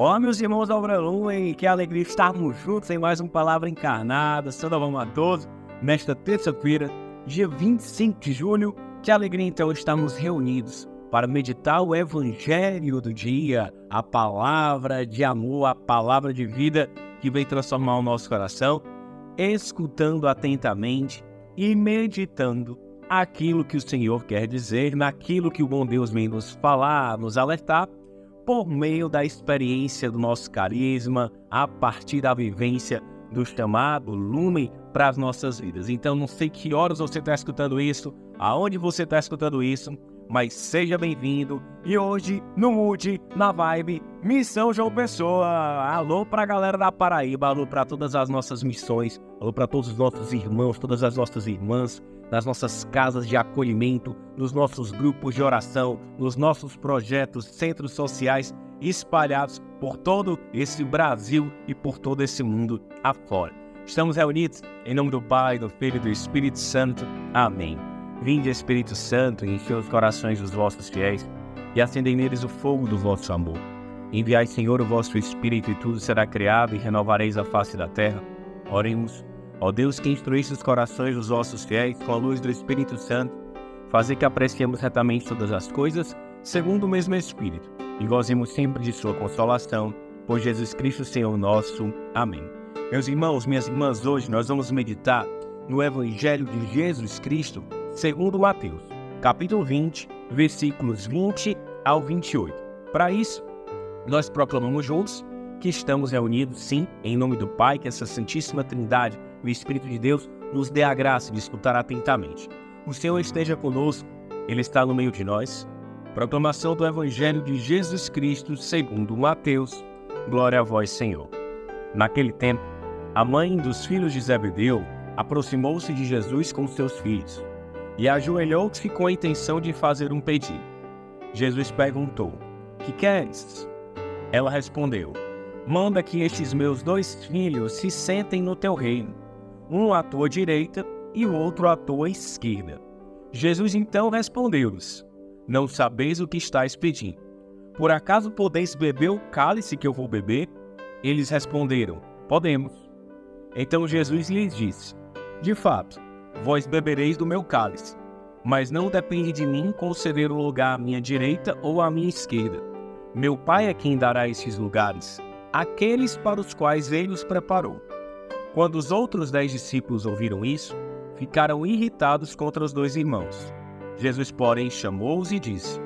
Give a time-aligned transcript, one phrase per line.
[0.00, 4.48] Olá, meus irmãos da Obra Lumen, que alegria estarmos juntos em mais uma Palavra Encarnada.
[4.48, 5.48] A todos
[5.82, 6.88] nesta terça-feira,
[7.26, 8.76] dia 25 de julho.
[9.02, 15.66] Que alegria então estarmos reunidos para meditar o Evangelho do dia, a palavra de amor,
[15.66, 16.88] a palavra de vida
[17.20, 18.80] que vem transformar o nosso coração,
[19.36, 21.24] escutando atentamente
[21.56, 22.78] e meditando
[23.10, 27.36] aquilo que o Senhor quer dizer, naquilo que o bom Deus vem nos falar, nos
[27.36, 27.88] alertar,
[28.48, 35.08] por meio da experiência do nosso carisma, a partir da vivência do chamado lume para
[35.08, 35.90] as nossas vidas.
[35.90, 39.90] Então, não sei que horas você está escutando isso, aonde você está escutando isso,
[40.30, 41.62] mas seja bem-vindo.
[41.84, 45.46] E hoje, no Mood, na Vibe, Missão João Pessoa.
[45.46, 49.90] Alô para a galera da Paraíba, alô para todas as nossas missões, alô para todos
[49.90, 55.34] os nossos irmãos, todas as nossas irmãs nas nossas casas de acolhimento, nos nossos grupos
[55.34, 62.22] de oração, nos nossos projetos, centros sociais espalhados por todo esse Brasil e por todo
[62.22, 63.54] esse mundo afora.
[63.86, 67.06] Estamos reunidos em nome do Pai, do Filho e do Espírito Santo.
[67.32, 67.78] Amém.
[68.20, 71.26] Vinde, Espírito Santo, enche os corações dos vossos fiéis
[71.74, 73.77] e acendei neles o fogo do vosso amor.
[74.12, 78.22] Enviai, Senhor, o vosso Espírito e tudo será criado e renovareis a face da terra.
[78.70, 79.24] Oremos.
[79.60, 83.34] Ó Deus que instruísse os corações dos vossos fiéis com a luz do Espírito Santo,
[83.90, 88.92] fazer que apreciemos retamente todas as coisas, segundo o mesmo Espírito, e gozemos sempre de
[88.92, 89.92] sua consolação,
[90.26, 91.92] por Jesus Cristo, Senhor nosso.
[92.14, 92.42] Amém.
[92.92, 95.26] Meus irmãos, minhas irmãs, hoje nós vamos meditar
[95.68, 98.82] no Evangelho de Jesus Cristo, segundo Mateus,
[99.20, 102.54] capítulo 20, versículos 20 ao 28.
[102.92, 103.42] Para isso,
[104.08, 105.24] nós proclamamos juntos
[105.60, 109.98] que estamos reunidos, sim, em nome do Pai, que essa Santíssima Trindade o Espírito de
[109.98, 112.48] Deus nos dê a graça de escutar atentamente.
[112.86, 114.08] O Senhor esteja conosco,
[114.48, 115.68] Ele está no meio de nós.
[116.14, 119.84] Proclamação do Evangelho de Jesus Cristo segundo Mateus.
[120.30, 121.28] Glória a vós, Senhor.
[121.94, 122.62] Naquele tempo,
[123.14, 124.84] a mãe dos filhos de Zebedeu
[125.16, 127.44] aproximou-se de Jesus com seus filhos
[127.98, 130.62] e ajoelhou-se com a intenção de fazer um pedido.
[131.32, 132.32] Jesus perguntou:
[132.78, 133.67] Que queres?
[134.32, 135.12] Ela respondeu:
[135.66, 139.28] Manda que estes meus dois filhos se sentem no teu reino
[139.70, 140.84] um à tua direita
[141.14, 142.80] e o outro à tua esquerda.
[143.32, 145.04] Jesus então respondeu-lhes:
[145.46, 147.18] Não sabeis o que estáis pedindo.
[147.76, 150.48] Por acaso podeis beber o cálice que eu vou beber?
[151.02, 152.72] Eles responderam: Podemos.
[153.54, 154.94] Então Jesus lhes disse:
[155.42, 156.00] De fato,
[156.42, 157.96] vós bebereis do meu cálice,
[158.44, 162.77] mas não depende de mim conceder o lugar à minha direita ou à minha esquerda.
[163.14, 165.18] Meu Pai é quem dará esses lugares,
[165.52, 167.80] aqueles para os quais ele os preparou.
[168.54, 170.76] Quando os outros dez discípulos ouviram isso,
[171.16, 173.52] ficaram irritados contra os dois irmãos.
[173.96, 175.80] Jesus, porém, chamou-os e disse: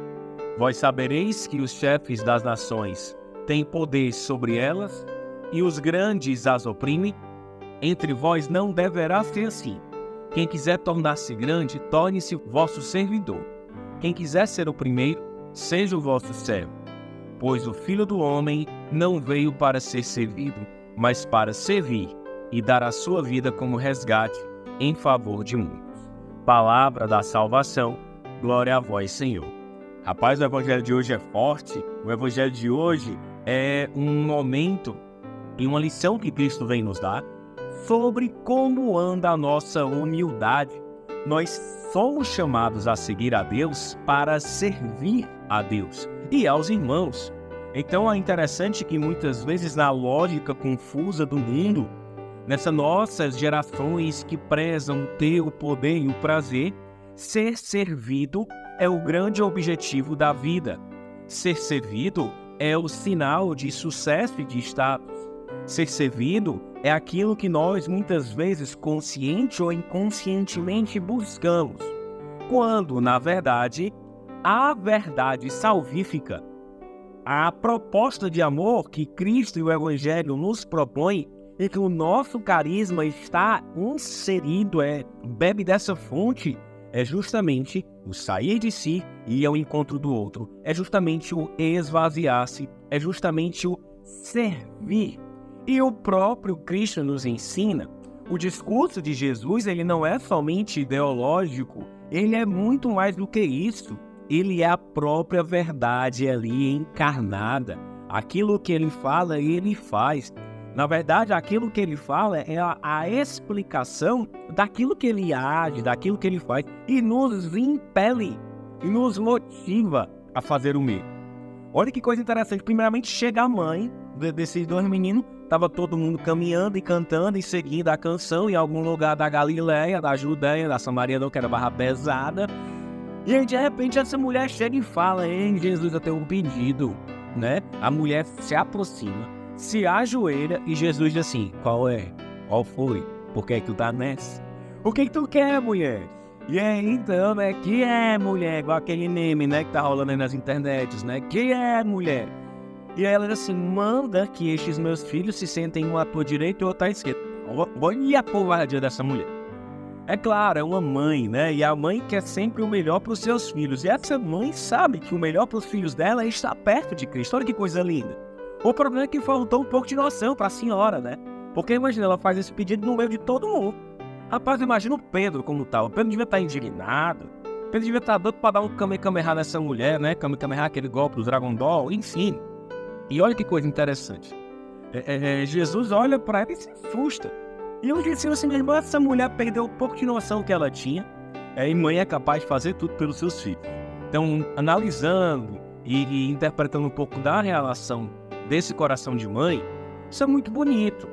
[0.58, 3.16] Vós sabereis que os chefes das nações
[3.46, 5.06] têm poder sobre elas
[5.52, 7.14] e os grandes as oprimem?
[7.80, 9.80] Entre vós não deverá ser assim.
[10.32, 13.44] Quem quiser tornar-se grande, torne-se vosso servidor.
[14.00, 15.22] Quem quiser ser o primeiro,
[15.52, 16.81] seja o vosso servo.
[17.42, 20.64] Pois o filho do homem não veio para ser servido,
[20.96, 22.08] mas para servir
[22.52, 24.38] e dar a sua vida como resgate
[24.78, 26.08] em favor de muitos.
[26.46, 27.98] Palavra da salvação,
[28.40, 29.44] glória a vós, Senhor.
[30.04, 34.96] Rapaz, o evangelho de hoje é forte, o evangelho de hoje é um momento
[35.58, 37.24] e uma lição que Cristo vem nos dar
[37.88, 40.80] sobre como anda a nossa humildade.
[41.26, 41.50] Nós
[41.92, 47.32] somos chamados a seguir a Deus para servir a Deus e aos irmãos.
[47.74, 51.88] Então é interessante que muitas vezes na lógica confusa do mundo,
[52.46, 56.74] Nessas nossas gerações que prezam ter o poder e o prazer,
[57.14, 58.46] ser servido
[58.78, 60.78] é o grande objetivo da vida.
[61.28, 65.11] Ser servido é o sinal de sucesso e de status.
[65.66, 71.80] Ser servido é aquilo que nós muitas vezes consciente ou inconscientemente buscamos,
[72.48, 73.92] quando, na verdade,
[74.42, 76.42] a verdade salvífica,
[77.24, 81.28] a proposta de amor que Cristo e o Evangelho nos propõem
[81.58, 86.58] e que o nosso carisma está inserido, é, bebe dessa fonte,
[86.92, 90.50] é justamente o sair de si e ir ao encontro do outro.
[90.64, 95.18] É justamente o esvaziar-se, é justamente o servir.
[95.66, 97.88] E o próprio Cristo nos ensina,
[98.28, 103.40] o discurso de Jesus, ele não é somente ideológico, ele é muito mais do que
[103.40, 103.98] isso.
[104.28, 107.78] Ele é a própria verdade ali encarnada.
[108.08, 110.32] Aquilo que ele fala, ele faz.
[110.74, 116.16] Na verdade, aquilo que ele fala é a, a, explicação daquilo que ele age, daquilo
[116.16, 118.38] que ele faz, e nos impele,
[118.82, 121.08] e nos motiva a fazer o mesmo.
[121.74, 122.62] Olha que coisa interessante.
[122.62, 123.90] Primeiramente, chega a mãe
[124.34, 128.80] desses dois meninos, tava todo mundo caminhando e cantando e seguindo a canção em algum
[128.80, 132.46] lugar da Galileia, da Judéia, da Samaria, não que era barra pesada.
[133.26, 136.96] E aí, de repente, essa mulher chega e fala: Ei, Jesus, eu tenho um pedido,
[137.36, 137.60] né?
[137.82, 142.06] A mulher se aproxima, se ajoelha e Jesus diz assim: Qual é?
[142.48, 143.06] Qual foi?
[143.34, 144.42] Por que, é que tu tá nessa?
[144.82, 146.00] O que, que tu quer, mulher?
[146.48, 147.52] E aí, então, né?
[147.52, 148.60] Que é, mulher?
[148.60, 149.64] Igual aquele meme, né?
[149.64, 151.20] Que tá rolando aí nas internets, né?
[151.20, 152.26] Que é, mulher?
[152.96, 156.24] E aí ela diz assim: manda que estes meus filhos se sentem um à tua
[156.24, 157.20] direita e outro à esquerda.
[157.80, 159.26] Olha a covardia dessa mulher.
[160.06, 161.52] É claro, é uma mãe, né?
[161.52, 163.84] E a mãe quer sempre o melhor para os seus filhos.
[163.84, 167.06] E essa mãe sabe que o melhor para os filhos dela é estar perto de
[167.06, 167.36] Cristo.
[167.36, 168.18] Olha que coisa linda.
[168.64, 171.16] O problema é que faltou um pouco de noção para a senhora, né?
[171.54, 173.76] Porque imagina, ela faz esse pedido no meio de todo mundo.
[174.30, 175.86] Rapaz, imagina o Pedro como tal.
[175.86, 177.26] O Pedro devia estar indignado.
[177.44, 180.14] O Pedro devia estar doido para dar um Kamehameha nessa mulher, né?
[180.14, 182.38] Kamehameha, aquele golpe do Dragon Ball, enfim.
[183.12, 184.34] E olha que coisa interessante.
[184.90, 187.30] É, é, é Jesus olha para ela e se assusta.
[187.82, 190.70] E eu disse assim, minha irmã, essa mulher perdeu um pouco de noção que ela
[190.70, 191.06] tinha.
[191.54, 193.60] É, e mãe é capaz de fazer tudo pelos seus filhos.
[194.08, 198.08] Então, analisando e, e interpretando um pouco da relação
[198.48, 199.62] desse coração de mãe,
[200.10, 201.06] isso é muito bonito.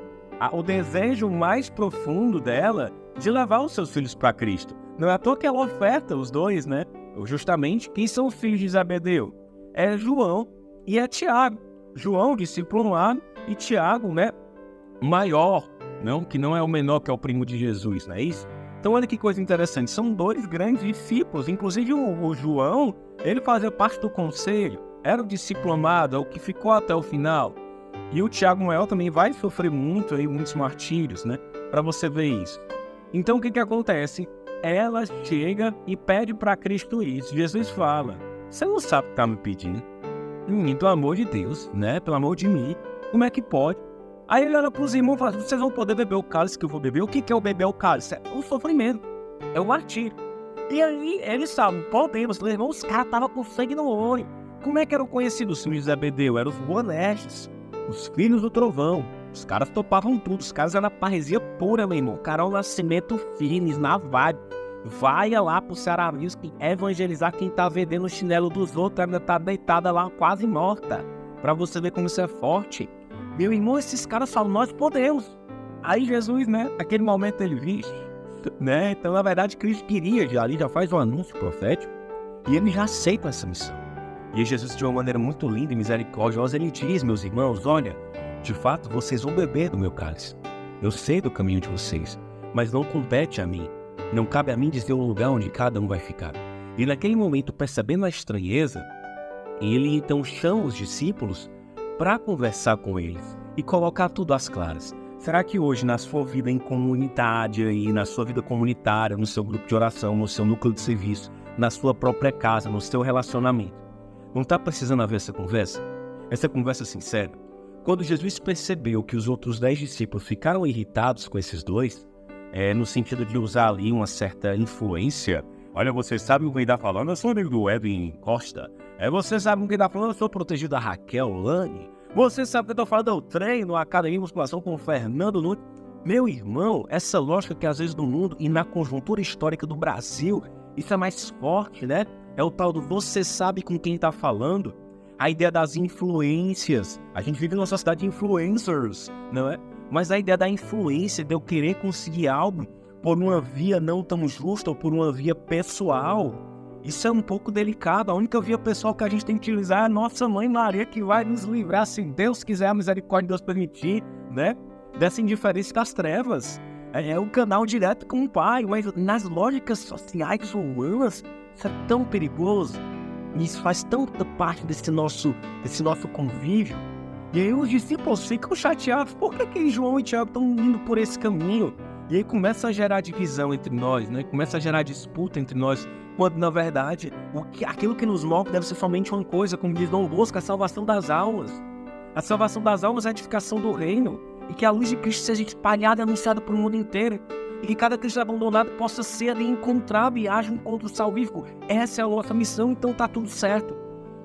[0.52, 4.74] O desejo mais profundo dela de levar os seus filhos para Cristo.
[4.96, 6.86] Não é à toa que ela oferta os dois, né?
[7.24, 9.34] Justamente, quem são os filhos de Zabedeu?
[9.74, 10.48] É João
[10.86, 11.69] e é Tiago.
[11.94, 14.30] João, discípulo lado, e Tiago, né?
[15.00, 15.68] Maior,
[16.02, 16.24] não?
[16.24, 18.46] Que não é o menor, que é o primo de Jesus, não é isso?
[18.78, 19.90] Então, olha que coisa interessante.
[19.90, 21.48] São dois grandes discípulos.
[21.48, 24.80] Inclusive, o, o João, ele fazia parte do conselho.
[25.04, 27.54] Era o discípulo amado, é o que ficou até o final.
[28.12, 31.38] E o Tiago Maior também vai sofrer muito aí, muitos martírios, né?
[31.70, 32.60] Para você ver isso.
[33.12, 34.28] Então o que que acontece?
[34.62, 37.34] Ela chega e pede para Cristo isso.
[37.34, 38.16] Jesus fala:
[38.48, 39.82] Você não sabe o que está me pedindo?
[40.52, 42.00] Menino, pelo amor de Deus, né?
[42.00, 42.74] Pelo amor de mim,
[43.10, 43.78] como é que pode?
[44.28, 46.64] Aí ele olha para os irmãos e fala: Vocês vão poder beber o cálice que
[46.64, 47.02] eu vou beber?
[47.02, 48.14] O que, que é o beber o cálice?
[48.14, 49.02] É o sofrimento,
[49.54, 50.16] é o martírio.
[50.70, 52.38] E aí eles sabem: Podemos.
[52.38, 54.26] Meus irmãos, os caras estavam com sangue no olho.
[54.62, 56.38] Como é que eram conhecidos os filhos de Zebedeu?
[56.38, 57.50] Eram os bonestes,
[57.88, 59.04] os filhos do trovão.
[59.32, 62.16] Os caras topavam tudo, os caras eram parresia pura, meu irmão.
[62.18, 64.38] Carol Nascimento Firmes, na vibe.
[64.84, 69.36] Vai lá pro Ceará Music evangelizar quem tá vendendo o chinelo dos outros, ainda tá
[69.36, 71.04] deitada lá quase morta.
[71.42, 72.88] Pra você ver como isso é forte.
[73.38, 75.38] Meu irmão, esses caras falam, nós podemos.
[75.82, 77.80] Aí Jesus, né, naquele momento ele viu,
[78.58, 78.92] né?
[78.92, 81.92] Então, na verdade, Cristo queria já ali, já faz um anúncio profético,
[82.48, 83.74] e ele já aceita essa missão.
[84.34, 87.96] E Jesus, de uma maneira muito linda e misericordiosa, ele diz, meus irmãos, olha,
[88.42, 90.36] de fato, vocês vão beber do meu cálice.
[90.80, 92.18] Eu sei do caminho de vocês,
[92.54, 93.68] mas não compete a mim.
[94.12, 96.32] Não cabe a mim dizer o lugar onde cada um vai ficar.
[96.76, 98.84] E naquele momento, percebendo a estranheza,
[99.60, 101.50] ele então chama os discípulos
[101.98, 104.94] para conversar com eles e colocar tudo às claras.
[105.18, 109.44] Será que hoje, na sua vida em comunidade, aí, na sua vida comunitária, no seu
[109.44, 113.74] grupo de oração, no seu núcleo de serviço, na sua própria casa, no seu relacionamento,
[114.34, 115.82] não está precisando haver essa conversa?
[116.30, 117.32] Essa conversa sincera?
[117.84, 122.08] Quando Jesus percebeu que os outros dez discípulos ficaram irritados com esses dois,
[122.52, 125.44] é, no sentido de usar ali uma certa influência.
[125.74, 127.10] Olha, você sabe o que está falando?
[127.10, 128.70] Eu sou amigo do Edwin Costa.
[128.98, 130.10] É, você sabe o que está falando?
[130.10, 131.88] Eu sou protegido da Raquel Lani.
[132.14, 133.08] Você sabe o que eu estou falando?
[133.08, 135.62] Eu treino a academia de musculação com o Fernando Nunes.
[136.04, 140.42] Meu irmão, essa lógica que às vezes no mundo e na conjuntura histórica do Brasil,
[140.76, 142.04] isso é mais forte, né?
[142.36, 144.74] É o tal do você sabe com quem está falando
[145.18, 146.98] a ideia das influências.
[147.14, 149.58] A gente vive numa sociedade de influencers, não é?
[149.90, 152.66] Mas a ideia da influência, de eu querer conseguir algo
[153.02, 156.34] por uma via não tão justa ou por uma via pessoal,
[156.82, 158.10] isso é um pouco delicado.
[158.10, 160.86] A única via pessoal que a gente tem que utilizar é a nossa mãe Maria,
[160.86, 164.56] que vai nos livrar, se Deus quiser, a misericórdia de Deus permitir, né?
[164.98, 166.60] Dessa indiferença das trevas.
[166.92, 171.22] É, é o canal direto com o Pai, mas nas lógicas sociais humanas,
[171.54, 172.78] isso é tão perigoso.
[173.36, 176.76] Isso faz tanta parte desse nosso, desse nosso convívio.
[177.32, 179.14] E aí os discípulos ficam chateados.
[179.14, 181.72] Por que, que João e Tiago estão indo por esse caminho?
[182.08, 184.24] E aí começa a gerar divisão entre nós, né?
[184.24, 188.50] Começa a gerar disputa entre nós, quando na verdade o que, aquilo que nos move
[188.50, 191.62] deve ser somente uma coisa, como diz Dom Bosco, a salvação das almas.
[192.16, 195.22] A salvação das almas é a edificação do reino e que a luz de Cristo
[195.22, 197.20] seja espalhada e anunciada para o mundo inteiro
[197.62, 201.46] e que cada cristão abandonado possa ser ali encontrado e haja um encontro salvífico.
[201.68, 203.79] Essa é a nossa missão, então tá tudo certo.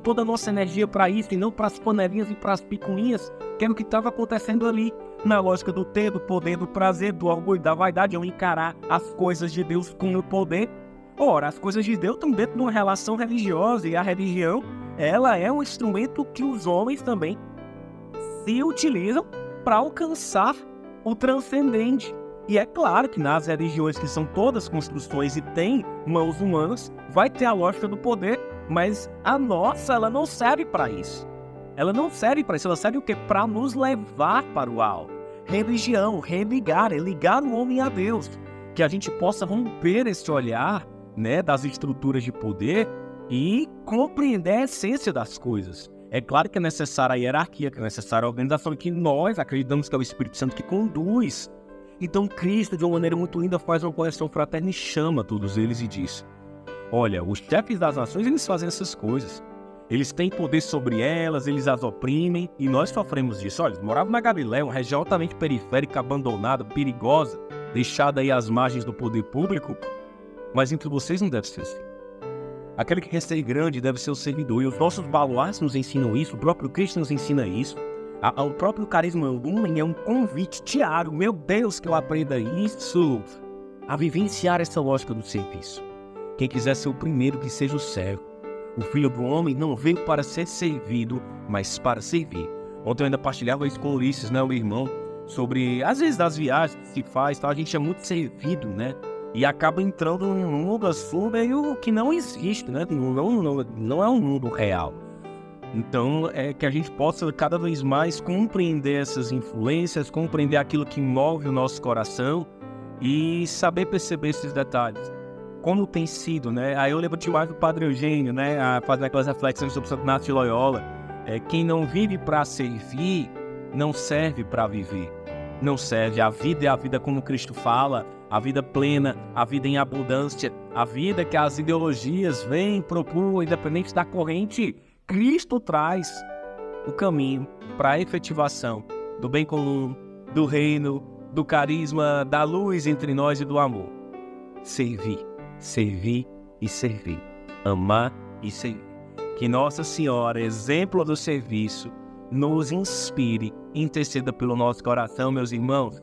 [0.06, 3.34] Toda a nossa energia para isso e não para as panelinhas e para as picuinhas,
[3.58, 4.94] que era o que estava acontecendo ali.
[5.26, 9.02] Na lógica do ter, do poder, do prazer, do orgulho, da vaidade, eu encarar as
[9.16, 10.70] coisas de Deus com o poder.
[11.18, 14.62] Ora, as coisas de Deus estão dentro de uma relação religiosa e a religião,
[14.96, 17.36] ela é um instrumento que os homens também
[18.44, 19.26] se utilizam
[19.64, 20.56] para alcançar
[21.04, 22.14] o transcendente.
[22.48, 27.28] E é claro que nas religiões que são todas construções e têm mãos humanas, vai
[27.28, 28.35] ter a lógica do poder,
[28.70, 31.28] mas a nossa, ela não serve para isso.
[31.76, 33.16] Ela não serve para isso, ela serve o quê?
[33.28, 35.14] Para nos levar para o alto.
[35.46, 38.30] Religião, religar, é ligar o homem a Deus.
[38.74, 42.88] Que a gente possa romper esse olhar né, das estruturas de poder
[43.30, 45.90] e compreender a essência das coisas.
[46.10, 49.90] É claro que é necessária a hierarquia, que é necessária a organização, que nós acreditamos
[49.90, 51.50] que é o Espírito Santo que conduz
[52.00, 55.82] então Cristo, de uma maneira muito linda, faz uma correção fraterna e chama todos eles
[55.82, 56.26] e diz:
[56.92, 59.44] Olha, os chefes das nações, eles fazem essas coisas.
[59.90, 63.62] Eles têm poder sobre elas, eles as oprimem e nós sofremos disso.
[63.62, 67.40] Olha, moravam na Galiléia, uma região altamente periférica, abandonada, perigosa,
[67.74, 69.76] deixada aí às margens do poder público.
[70.54, 71.78] Mas entre vocês não deve ser assim.
[72.78, 74.64] Aquele que quer ser grande deve ser o servidor.
[74.64, 77.78] E os nossos baluartes nos ensinam isso, o próprio Cristo nos ensina isso.
[78.38, 81.12] O próprio carisma Lumen é um convite diário.
[81.12, 83.22] Meu Deus, que eu aprenda isso.
[83.88, 85.84] A vivenciar essa lógica do serviço.
[86.38, 88.24] Quem quiser ser o primeiro, que seja o servo.
[88.78, 92.50] O filho do homem não veio para ser servido, mas para servir.
[92.86, 94.90] Ontem eu ainda partilhava isso com o Ulisses, né, o irmão,
[95.26, 97.50] sobre, às vezes, das viagens que se faz, tá?
[97.50, 98.94] a gente é muito servido, né?
[99.34, 102.86] E acaba entrando num mundo assim meio que não existe, né?
[102.90, 104.94] Não, não, não é um mundo real.
[105.74, 111.02] Então, é que a gente possa cada vez mais compreender essas influências, compreender aquilo que
[111.02, 112.46] move o nosso coração
[113.02, 115.12] e saber perceber esses detalhes.
[115.66, 116.76] Como tem sido, né?
[116.78, 118.60] Aí eu lembro demais do Padre Eugênio, né?
[118.60, 120.84] A fazer aquelas reflexões sobre Santo Inácio de Loyola.
[121.26, 123.28] É, quem não vive para servir,
[123.74, 125.12] não serve para viver.
[125.64, 126.22] Não serve.
[126.22, 130.54] A vida é a vida como Cristo fala, a vida plena, a vida em abundância,
[130.76, 134.76] a vida que as ideologias vêm, procuram, independente da corrente
[135.08, 136.12] Cristo traz
[136.86, 138.84] o caminho para a efetivação
[139.20, 139.96] do bem comum,
[140.32, 141.04] do reino,
[141.34, 143.90] do carisma, da luz entre nós e do amor.
[144.62, 145.26] Servir,
[145.66, 146.28] servir
[146.62, 147.20] e servir.
[147.64, 148.84] Amar e servir.
[149.38, 151.92] Que Nossa Senhora, exemplo do serviço,
[152.32, 156.02] nos inspire interceda pelo nosso coração, meus irmãos,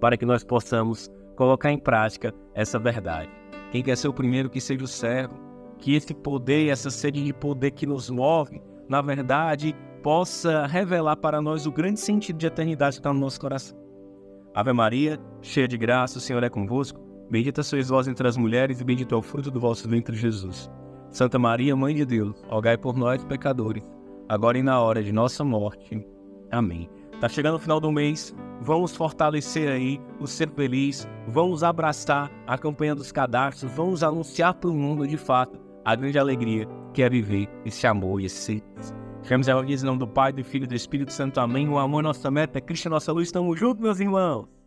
[0.00, 3.30] para que nós possamos colocar em prática essa verdade.
[3.72, 5.34] Quem quer ser o primeiro, que seja o servo
[5.78, 11.40] que esse poder, essa sede de poder que nos move, na verdade, possa revelar para
[11.40, 13.78] nós o grande sentido de eternidade que está no nosso coração.
[14.54, 17.09] Ave Maria, cheia de graça, o Senhor é convosco.
[17.30, 20.68] Bendita sois vós entre as mulheres e bendito é o fruto do vosso ventre, Jesus.
[21.10, 23.84] Santa Maria, Mãe de Deus, rogai por nós, pecadores,
[24.28, 26.04] agora e na hora de nossa morte.
[26.50, 26.90] Amém.
[27.20, 32.58] Tá chegando o final do mês, vamos fortalecer aí o ser feliz, vamos abraçar a
[32.58, 37.08] campanha dos cadastros, vamos anunciar para o mundo de fato a grande alegria que é
[37.08, 38.62] viver esse amor e esse ser.
[39.22, 41.38] Chegamos a em nome do Pai, do Filho e do Espírito Santo.
[41.38, 41.68] Amém.
[41.68, 43.28] O amor é nossa meta, Cristo é nossa luz.
[43.28, 44.59] Estamos juntos, meus irmãos.